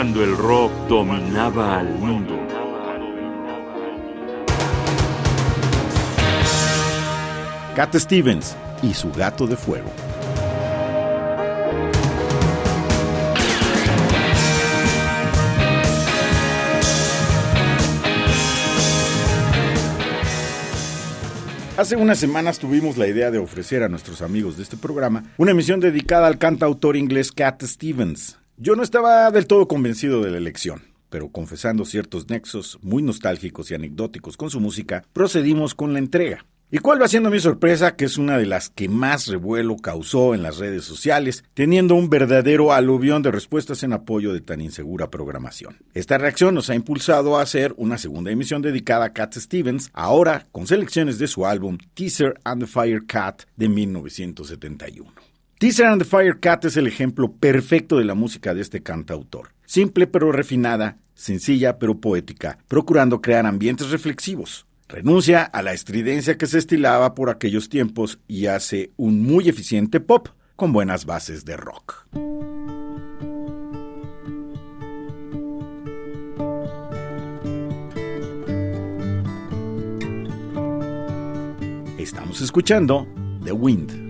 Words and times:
cuando 0.00 0.24
el 0.24 0.34
rock 0.34 0.72
dominaba 0.88 1.78
al 1.78 1.90
mundo. 1.98 2.34
Cat 7.76 7.94
Stevens 7.96 8.56
y 8.82 8.94
su 8.94 9.12
gato 9.12 9.46
de 9.46 9.56
fuego. 9.56 9.92
Hace 21.76 21.96
unas 21.96 22.18
semanas 22.18 22.58
tuvimos 22.58 22.96
la 22.96 23.06
idea 23.06 23.30
de 23.30 23.36
ofrecer 23.36 23.82
a 23.82 23.90
nuestros 23.90 24.22
amigos 24.22 24.56
de 24.56 24.62
este 24.62 24.78
programa 24.78 25.24
una 25.36 25.50
emisión 25.50 25.78
dedicada 25.78 26.26
al 26.26 26.38
cantautor 26.38 26.96
inglés 26.96 27.32
Cat 27.32 27.62
Stevens. 27.64 28.39
Yo 28.62 28.76
no 28.76 28.82
estaba 28.82 29.30
del 29.30 29.46
todo 29.46 29.66
convencido 29.66 30.20
de 30.20 30.30
la 30.30 30.36
elección, 30.36 30.82
pero 31.08 31.30
confesando 31.30 31.86
ciertos 31.86 32.28
nexos 32.28 32.78
muy 32.82 33.02
nostálgicos 33.02 33.70
y 33.70 33.74
anecdóticos 33.74 34.36
con 34.36 34.50
su 34.50 34.60
música, 34.60 35.02
procedimos 35.14 35.74
con 35.74 35.94
la 35.94 35.98
entrega. 35.98 36.44
¿Y 36.70 36.76
cuál 36.76 37.00
va 37.00 37.08
siendo 37.08 37.30
mi 37.30 37.40
sorpresa? 37.40 37.96
Que 37.96 38.04
es 38.04 38.18
una 38.18 38.36
de 38.36 38.44
las 38.44 38.68
que 38.68 38.90
más 38.90 39.28
revuelo 39.28 39.76
causó 39.76 40.34
en 40.34 40.42
las 40.42 40.58
redes 40.58 40.84
sociales, 40.84 41.42
teniendo 41.54 41.94
un 41.94 42.10
verdadero 42.10 42.74
aluvión 42.74 43.22
de 43.22 43.30
respuestas 43.30 43.82
en 43.82 43.94
apoyo 43.94 44.34
de 44.34 44.42
tan 44.42 44.60
insegura 44.60 45.10
programación. 45.10 45.78
Esta 45.94 46.18
reacción 46.18 46.54
nos 46.54 46.68
ha 46.68 46.74
impulsado 46.74 47.38
a 47.38 47.42
hacer 47.42 47.72
una 47.78 47.96
segunda 47.96 48.30
emisión 48.30 48.60
dedicada 48.60 49.06
a 49.06 49.12
Cat 49.14 49.36
Stevens, 49.36 49.88
ahora 49.94 50.46
con 50.52 50.66
selecciones 50.66 51.18
de 51.18 51.28
su 51.28 51.46
álbum 51.46 51.78
Teaser 51.94 52.38
and 52.44 52.60
the 52.60 52.66
Fire 52.66 53.06
Cat 53.06 53.44
de 53.56 53.70
1971. 53.70 55.29
Teaser 55.60 55.88
and 55.88 56.00
the 56.00 56.08
Fire 56.08 56.40
Cat 56.40 56.64
es 56.64 56.78
el 56.78 56.86
ejemplo 56.86 57.32
perfecto 57.32 57.98
de 57.98 58.06
la 58.06 58.14
música 58.14 58.54
de 58.54 58.62
este 58.62 58.82
cantautor. 58.82 59.50
Simple 59.66 60.06
pero 60.06 60.32
refinada, 60.32 60.96
sencilla 61.12 61.78
pero 61.78 62.00
poética, 62.00 62.56
procurando 62.66 63.20
crear 63.20 63.44
ambientes 63.44 63.90
reflexivos. 63.90 64.66
Renuncia 64.88 65.42
a 65.42 65.60
la 65.60 65.74
estridencia 65.74 66.38
que 66.38 66.46
se 66.46 66.56
estilaba 66.56 67.14
por 67.14 67.28
aquellos 67.28 67.68
tiempos 67.68 68.20
y 68.26 68.46
hace 68.46 68.92
un 68.96 69.20
muy 69.20 69.50
eficiente 69.50 70.00
pop 70.00 70.28
con 70.56 70.72
buenas 70.72 71.04
bases 71.04 71.44
de 71.44 71.58
rock. 71.58 72.06
Estamos 81.98 82.40
escuchando 82.40 83.06
The 83.44 83.52
Wind. 83.52 84.09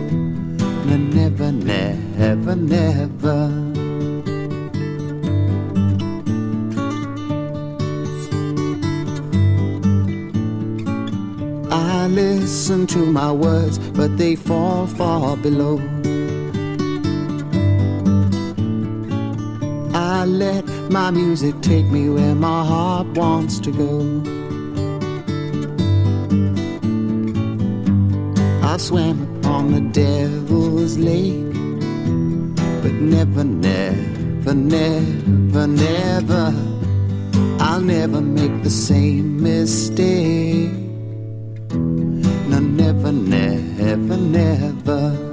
No, 0.83 0.97
never, 0.97 1.51
never, 1.51 2.55
never. 2.55 3.71
I 11.71 12.07
listen 12.07 12.87
to 12.87 13.05
my 13.05 13.31
words, 13.31 13.77
but 13.77 14.17
they 14.17 14.35
fall 14.35 14.87
far 14.87 15.37
below. 15.37 15.77
I 19.93 20.25
let 20.25 20.65
my 20.89 21.11
music 21.11 21.61
take 21.61 21.85
me 21.85 22.09
where 22.09 22.35
my 22.35 22.65
heart 22.65 23.07
wants 23.09 23.59
to 23.59 23.71
go. 23.71 24.01
I 28.63 28.77
swam 28.77 29.30
upon 29.51 29.73
the 29.73 29.81
devil's 29.91 30.97
lake, 30.97 31.53
but 32.81 32.93
never, 32.93 33.43
never, 33.43 34.53
never, 34.53 35.67
never, 35.67 36.53
I'll 37.59 37.81
never 37.81 38.21
make 38.21 38.63
the 38.63 38.69
same 38.69 39.43
mistake. 39.43 40.71
No, 42.49 42.59
never, 42.59 43.11
never, 43.11 44.17
never. 44.17 45.30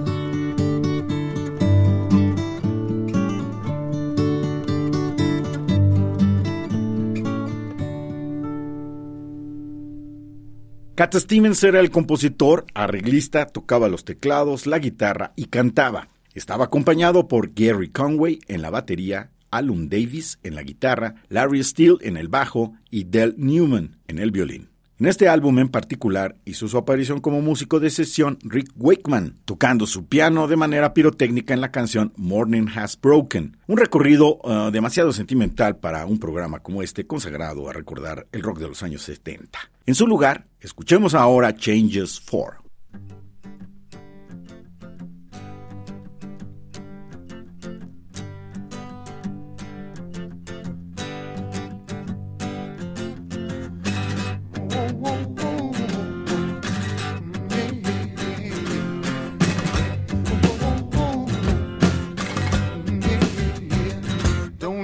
Cat 10.99 11.15
Stevens 11.15 11.63
era 11.63 11.79
el 11.79 11.93
compositor, 11.93 12.67
arreglista, 12.75 13.47
tocaba 13.47 13.89
los 13.89 14.05
teclados, 14.05 14.67
la 14.67 14.81
guitarra 14.81 15.33
y 15.37 15.45
cantaba. 15.45 16.09
Estaba 16.35 16.65
acompañado 16.65 17.29
por 17.29 17.55
Gary 17.55 17.89
Conway 17.89 18.41
en 18.49 18.63
la 18.63 18.71
batería, 18.71 19.31
Alun 19.53 19.89
Davis 19.89 20.41
en 20.43 20.57
la 20.57 20.65
guitarra, 20.65 21.15
Larry 21.29 21.63
Steele 21.63 21.99
en 22.01 22.17
el 22.17 22.27
bajo 22.27 22.73
y 22.91 23.05
Del 23.05 23.37
Newman 23.39 23.99
en 24.09 24.19
el 24.19 24.33
violín. 24.33 24.71
En 25.01 25.07
este 25.07 25.29
álbum 25.29 25.61
en 25.61 25.69
particular 25.69 26.35
hizo 26.45 26.67
su 26.67 26.77
aparición 26.77 27.21
como 27.21 27.41
músico 27.41 27.79
de 27.79 27.89
sesión 27.89 28.37
Rick 28.43 28.73
Wakeman, 28.75 29.37
tocando 29.45 29.87
su 29.87 30.07
piano 30.07 30.49
de 30.49 30.57
manera 30.57 30.93
pirotécnica 30.93 31.55
en 31.55 31.61
la 31.61 31.71
canción 31.71 32.13
Morning 32.17 32.67
Has 32.75 33.01
Broken, 33.01 33.57
un 33.69 33.77
recorrido 33.77 34.41
uh, 34.43 34.73
demasiado 34.73 35.13
sentimental 35.13 35.77
para 35.77 36.05
un 36.05 36.19
programa 36.19 36.59
como 36.59 36.83
este 36.83 37.07
consagrado 37.07 37.71
a 37.71 37.73
recordar 37.73 38.27
el 38.33 38.43
rock 38.43 38.59
de 38.59 38.67
los 38.67 38.83
años 38.83 39.03
70. 39.03 39.61
En 39.87 39.95
su 39.95 40.05
lugar, 40.05 40.47
escuchemos 40.61 41.15
ahora 41.15 41.55
Changes 41.55 42.21
4. 42.29 42.68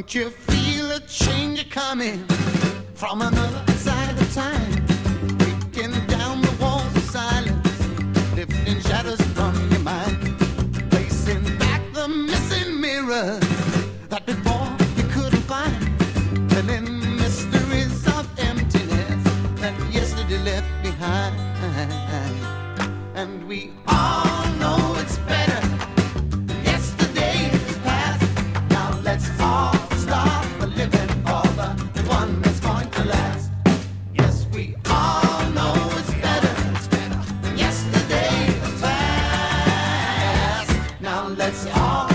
Don't 0.04 0.14
you 0.16 0.28
feel 0.28 0.90
a 0.90 1.00
change 1.00 1.70
coming 1.70 2.26
from 2.92 3.22
another 3.22 3.72
side 3.72 4.10
of 4.20 4.34
time? 4.34 4.83
All 41.76 42.13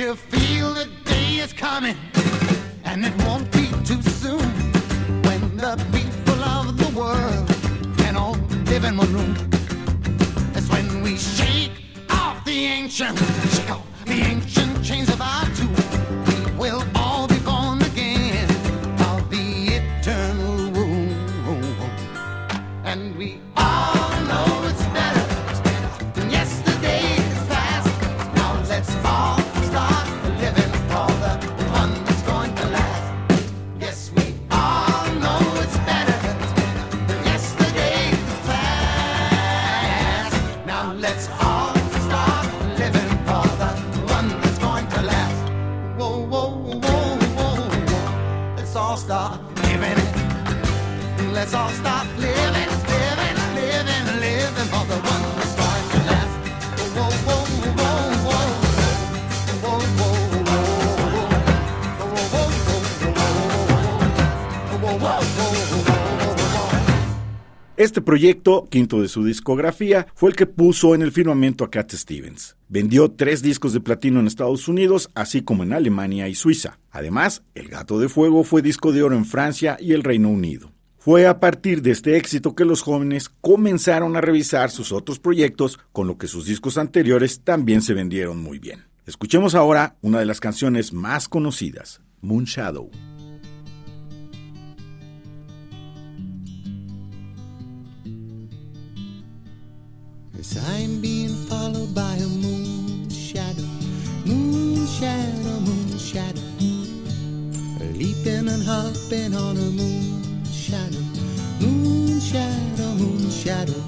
you 0.00 0.16
feel 0.16 0.72
the 0.72 0.88
day 1.04 1.40
is 1.40 1.52
coming? 1.52 1.94
Este 67.80 68.02
proyecto, 68.02 68.68
quinto 68.68 69.00
de 69.00 69.08
su 69.08 69.24
discografía, 69.24 70.06
fue 70.14 70.28
el 70.28 70.36
que 70.36 70.44
puso 70.44 70.94
en 70.94 71.00
el 71.00 71.12
firmamento 71.12 71.64
a 71.64 71.70
Cat 71.70 71.90
Stevens. 71.92 72.54
Vendió 72.68 73.10
tres 73.10 73.40
discos 73.40 73.72
de 73.72 73.80
platino 73.80 74.20
en 74.20 74.26
Estados 74.26 74.68
Unidos, 74.68 75.08
así 75.14 75.40
como 75.40 75.62
en 75.62 75.72
Alemania 75.72 76.28
y 76.28 76.34
Suiza. 76.34 76.78
Además, 76.90 77.42
El 77.54 77.68
Gato 77.68 77.98
de 77.98 78.10
Fuego 78.10 78.44
fue 78.44 78.60
disco 78.60 78.92
de 78.92 79.02
oro 79.02 79.16
en 79.16 79.24
Francia 79.24 79.78
y 79.80 79.94
el 79.94 80.02
Reino 80.02 80.28
Unido. 80.28 80.72
Fue 80.98 81.26
a 81.26 81.40
partir 81.40 81.80
de 81.80 81.92
este 81.92 82.18
éxito 82.18 82.54
que 82.54 82.66
los 82.66 82.82
jóvenes 82.82 83.30
comenzaron 83.40 84.14
a 84.14 84.20
revisar 84.20 84.70
sus 84.70 84.92
otros 84.92 85.18
proyectos, 85.18 85.78
con 85.90 86.06
lo 86.06 86.18
que 86.18 86.26
sus 86.26 86.44
discos 86.44 86.76
anteriores 86.76 87.40
también 87.44 87.80
se 87.80 87.94
vendieron 87.94 88.42
muy 88.42 88.58
bien. 88.58 88.84
Escuchemos 89.06 89.54
ahora 89.54 89.96
una 90.02 90.18
de 90.18 90.26
las 90.26 90.40
canciones 90.40 90.92
más 90.92 91.30
conocidas, 91.30 92.02
Moon 92.20 92.44
Shadow. 92.44 92.90
I'm 100.56 101.00
being 101.00 101.34
followed 101.46 101.94
by 101.94 102.14
a 102.14 102.26
moon 102.26 103.08
shadow, 103.08 103.62
moon 104.26 104.84
shadow, 104.86 105.60
moon 105.60 105.98
shadow. 105.98 106.40
Leaping 107.94 108.48
and 108.48 108.62
hopping 108.62 109.34
on 109.34 109.56
a 109.56 109.70
moon 109.70 110.44
shadow, 110.46 111.04
moon 111.60 112.18
shadow, 112.20 112.94
moon 112.94 113.30
shadow. 113.30 113.80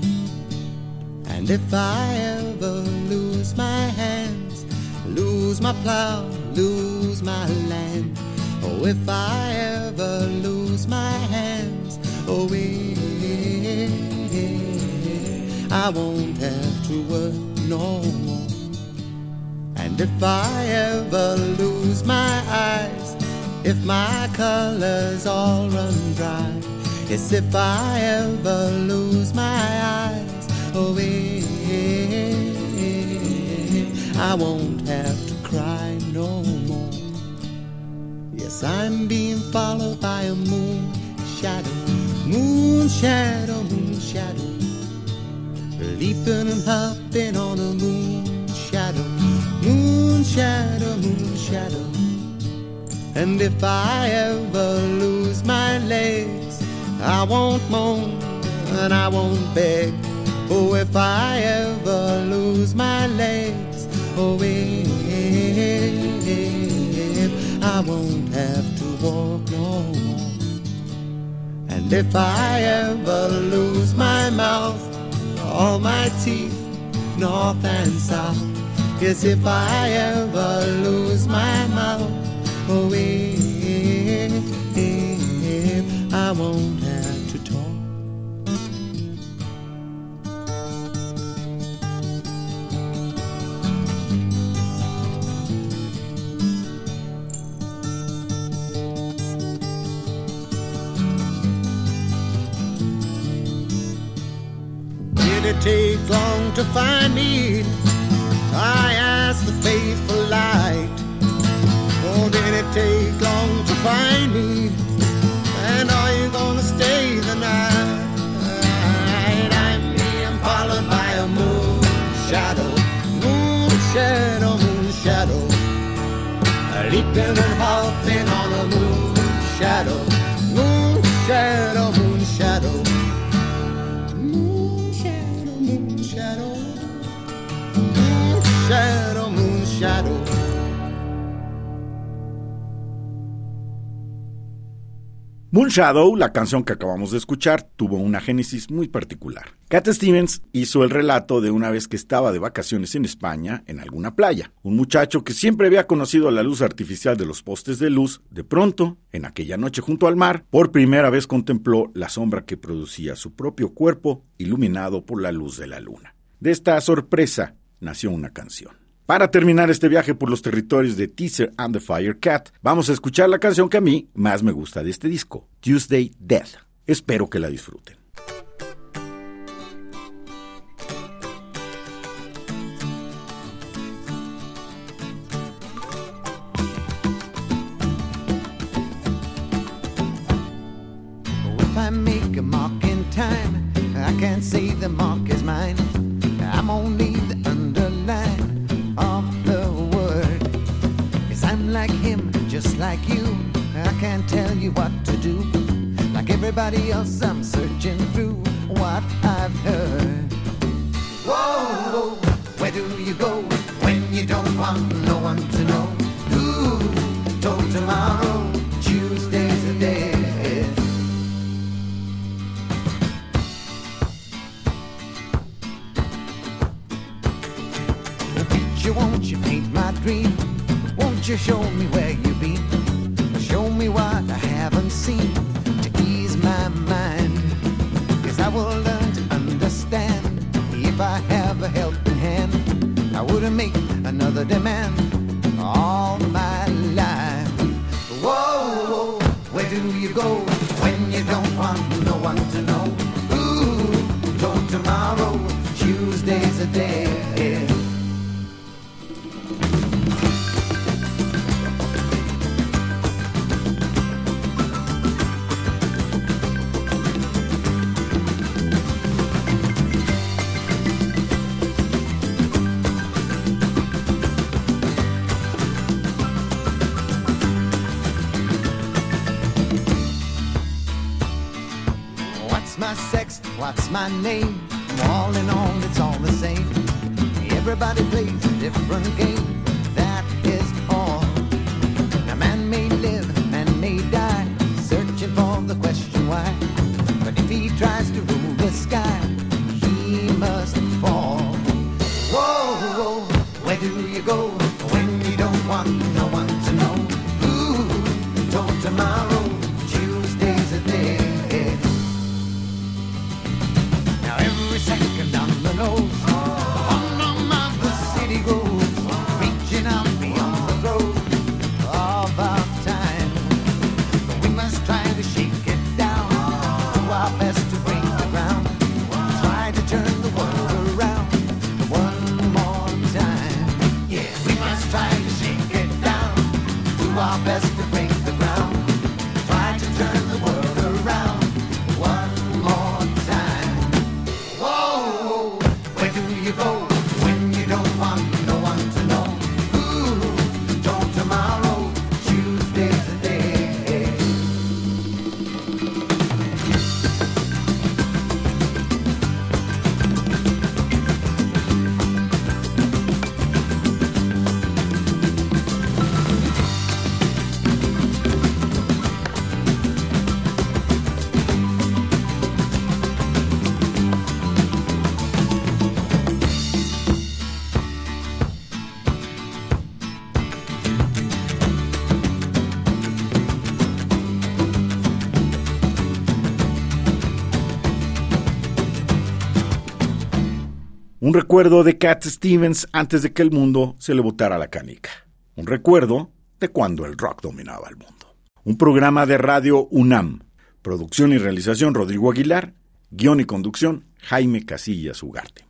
And 1.26 1.50
if 1.50 1.74
I 1.74 2.14
ever 2.38 2.82
lose 3.10 3.56
my 3.56 3.86
hands, 3.98 4.64
lose 5.06 5.60
my 5.60 5.72
plow, 5.82 6.28
lose 6.54 7.22
my 7.22 7.48
land. 7.68 8.16
Oh, 8.62 8.86
if 8.86 9.08
I 9.08 9.52
ever 9.54 10.26
lose 10.26 10.86
my 10.86 11.10
hands, 11.10 11.98
oh, 12.28 12.48
eh, 12.52 13.01
I 15.72 15.88
won't 15.88 16.36
have 16.36 16.86
to 16.88 17.02
work 17.04 17.32
no 17.66 18.02
more. 18.26 18.46
And 19.76 19.98
if 19.98 20.22
I 20.22 20.66
ever 20.66 21.36
lose 21.58 22.04
my 22.04 22.42
eyes, 22.46 23.16
if 23.64 23.82
my 23.82 24.28
colors 24.34 25.26
all 25.26 25.70
run 25.70 25.94
dry, 26.12 26.52
yes, 27.08 27.32
if 27.32 27.54
I 27.54 28.00
ever 28.02 28.70
lose 28.86 29.32
my 29.32 29.64
eyes, 29.82 30.46
oh, 30.74 30.94
eh, 31.00 31.40
eh, 31.70 32.12
eh, 32.76 33.06
eh, 33.80 34.19
I 34.19 34.34
won't 34.34 34.86
have 34.86 35.26
to 35.26 35.34
cry 35.42 35.96
no 36.12 36.42
more. 36.69 36.92
Yes, 38.34 38.62
I'm 38.62 39.08
being 39.08 39.40
followed 39.50 40.02
by 40.02 40.24
a 40.24 40.34
moon 40.34 40.92
shadow, 41.40 41.70
moon 42.26 42.90
shadow, 42.90 43.62
moon 43.62 43.98
shadow. 43.98 44.51
Leaping 46.02 46.49
and 46.50 46.64
hopping 46.64 47.37
on 47.37 47.60
a 47.60 47.75
moon 47.75 48.49
shadow, 48.49 49.04
moon 49.62 50.24
shadow, 50.24 50.96
moon 50.96 51.36
shadow. 51.36 51.86
And 53.15 53.41
if 53.41 53.62
I 53.62 54.08
ever 54.08 54.81
lose 54.98 55.44
my 55.44 55.79
legs, 55.79 56.60
I 57.00 57.22
won't 57.22 57.62
moan 57.70 58.20
and 58.81 58.93
I 58.93 59.06
won't 59.06 59.55
beg. 59.55 59.94
Oh, 60.50 60.74
if 60.74 60.96
I 60.96 61.38
ever 61.38 62.24
lose 62.26 62.74
my 62.74 63.06
legs, 63.06 63.86
oh, 64.17 64.41
if 64.43 64.82
I 67.62 67.79
won't 67.79 68.29
have 68.34 68.76
to 68.79 68.86
walk 69.06 69.48
no 69.53 69.82
more. 69.82 70.32
And 71.69 71.93
if 71.93 72.17
I 72.17 72.60
ever 72.62 73.29
lose 73.29 73.94
my 73.94 74.31
mouth, 74.31 74.92
all 75.52 75.78
my 75.78 76.08
teeth, 76.24 76.58
north 77.18 77.64
and 77.64 77.92
south. 77.92 78.40
Yes, 79.00 79.24
if 79.24 79.44
I 79.44 79.90
ever 79.90 80.51
to 106.54 106.64
find 106.64 107.14
me? 107.14 107.61
Moonshadow, 145.54 146.16
la 146.16 146.32
canción 146.32 146.64
que 146.64 146.72
acabamos 146.72 147.10
de 147.10 147.18
escuchar, 147.18 147.68
tuvo 147.76 147.98
una 147.98 148.22
génesis 148.22 148.70
muy 148.70 148.88
particular. 148.88 149.50
Cat 149.68 149.86
Stevens 149.86 150.40
hizo 150.52 150.82
el 150.82 150.88
relato 150.88 151.42
de 151.42 151.50
una 151.50 151.70
vez 151.70 151.88
que 151.88 151.96
estaba 151.96 152.32
de 152.32 152.38
vacaciones 152.38 152.94
en 152.94 153.04
España, 153.04 153.62
en 153.66 153.78
alguna 153.78 154.16
playa. 154.16 154.50
Un 154.62 154.76
muchacho 154.76 155.24
que 155.24 155.34
siempre 155.34 155.66
había 155.66 155.86
conocido 155.86 156.30
la 156.30 156.42
luz 156.42 156.62
artificial 156.62 157.18
de 157.18 157.26
los 157.26 157.42
postes 157.42 157.78
de 157.78 157.90
luz, 157.90 158.22
de 158.30 158.44
pronto, 158.44 158.96
en 159.12 159.26
aquella 159.26 159.58
noche 159.58 159.82
junto 159.82 160.06
al 160.06 160.16
mar, 160.16 160.46
por 160.48 160.72
primera 160.72 161.10
vez 161.10 161.26
contempló 161.26 161.90
la 161.92 162.08
sombra 162.08 162.46
que 162.46 162.56
producía 162.56 163.14
su 163.14 163.34
propio 163.34 163.74
cuerpo 163.74 164.24
iluminado 164.38 165.04
por 165.04 165.20
la 165.20 165.32
luz 165.32 165.58
de 165.58 165.66
la 165.66 165.80
luna. 165.80 166.14
De 166.40 166.50
esta 166.50 166.80
sorpresa 166.80 167.56
nació 167.78 168.10
una 168.10 168.30
canción. 168.30 168.81
Para 169.12 169.31
terminar 169.31 169.69
este 169.70 169.90
viaje 169.90 170.14
por 170.14 170.31
los 170.31 170.40
territorios 170.40 170.96
de 170.96 171.06
Teaser 171.06 171.52
and 171.58 171.74
the 171.74 171.81
Firecat, 171.81 172.48
vamos 172.62 172.88
a 172.88 172.94
escuchar 172.94 173.28
la 173.28 173.38
canción 173.38 173.69
que 173.69 173.76
a 173.76 173.82
mí 173.82 174.08
más 174.14 174.42
me 174.42 174.52
gusta 174.52 174.82
de 174.82 174.88
este 174.88 175.06
disco, 175.06 175.46
Tuesday 175.60 176.14
Death. 176.19 176.54
Espero 176.86 177.28
que 177.28 177.38
la 177.38 177.48
disfruten. 177.48 177.98
Oh, 191.44 191.78
I 191.78 191.90
the 194.81 195.34
is 195.34 195.42
mine. 195.42 195.76
I'm 196.40 196.70
only 196.70 197.21
just 202.62 202.78
like 202.78 203.08
you. 203.08 203.36
I 203.74 203.92
can't 204.00 204.28
tell 204.28 204.54
you 204.56 204.70
what 204.72 204.92
to 205.06 205.16
do. 205.16 205.36
Like 206.14 206.31
everybody 206.31 206.92
else, 206.92 207.22
I'm 207.22 207.42
searching 207.42 207.98
through 208.12 208.34
what 208.69 209.02
I've 209.22 209.56
heard. 209.66 210.32
Whoa, 211.26 211.34
whoa. 211.92 212.10
where 212.58 212.70
do 212.70 212.84
you 213.02 213.14
go 213.14 213.42
when 213.84 214.12
you 214.12 214.26
don't 214.26 214.56
want 214.58 214.94
no 215.04 215.19
one 215.19 215.36
to 215.36 215.64
know? 215.64 215.92
I 243.22 243.24
wouldn't 243.24 243.55
make 243.55 243.72
another 244.05 244.44
demand 244.44 244.98
all 245.60 246.19
my 246.19 246.67
life. 246.93 247.48
Whoa, 248.20 249.20
whoa, 249.20 249.20
where 249.52 249.70
do 249.70 249.96
you 249.96 250.12
go 250.12 250.44
my 283.93 284.08
name? 284.22 284.58
All 285.03 285.37
in 285.37 285.51
all, 285.51 285.84
it's 285.84 286.01
all 286.01 286.19
the 286.20 286.32
same. 286.32 286.67
Everybody 287.58 288.03
plays 288.05 288.43
a 288.46 288.55
different 288.58 289.05
game. 289.19 289.63
That 289.94 290.25
is 290.44 290.67
all. 290.89 291.20
Now, 292.27 292.37
man 292.37 292.70
may 292.70 292.89
live, 292.89 293.29
man 293.51 293.69
may 293.81 293.99
die, 294.11 294.49
searching 294.81 295.34
for 295.34 295.61
the 295.61 295.75
question 295.75 296.27
why. 296.27 296.49
But 297.22 297.39
if 297.39 297.51
he 297.51 297.69
tries 297.77 298.11
to 298.13 298.20
rule 298.22 298.55
the 298.55 298.70
sky, 298.70 299.11
Un 391.22 391.34
recuerdo 391.34 391.84
de 391.84 391.98
Cat 391.98 392.24
Stevens 392.24 392.88
antes 392.93 393.22
de 393.22 393.32
que 393.32 393.43
el 393.43 393.52
mundo 393.52 393.94
se 394.00 394.12
le 394.12 394.20
botara 394.20 394.58
la 394.58 394.67
canica. 394.67 395.10
Un 395.55 395.69
recuerdo 395.69 396.32
de 396.58 396.67
cuando 396.67 397.06
el 397.06 397.17
rock 397.17 397.43
dominaba 397.43 397.88
el 397.88 397.96
mundo. 397.96 398.34
Un 398.64 398.76
programa 398.76 399.24
de 399.24 399.38
radio 399.38 399.86
UNAM. 399.93 400.41
Producción 400.82 401.32
y 401.32 401.38
realización 401.38 401.94
Rodrigo 401.94 402.32
Aguilar. 402.32 402.74
Guión 403.12 403.38
y 403.38 403.44
conducción 403.44 404.06
Jaime 404.19 404.67
Casillas 404.67 405.22
Ugarte. 405.22 405.64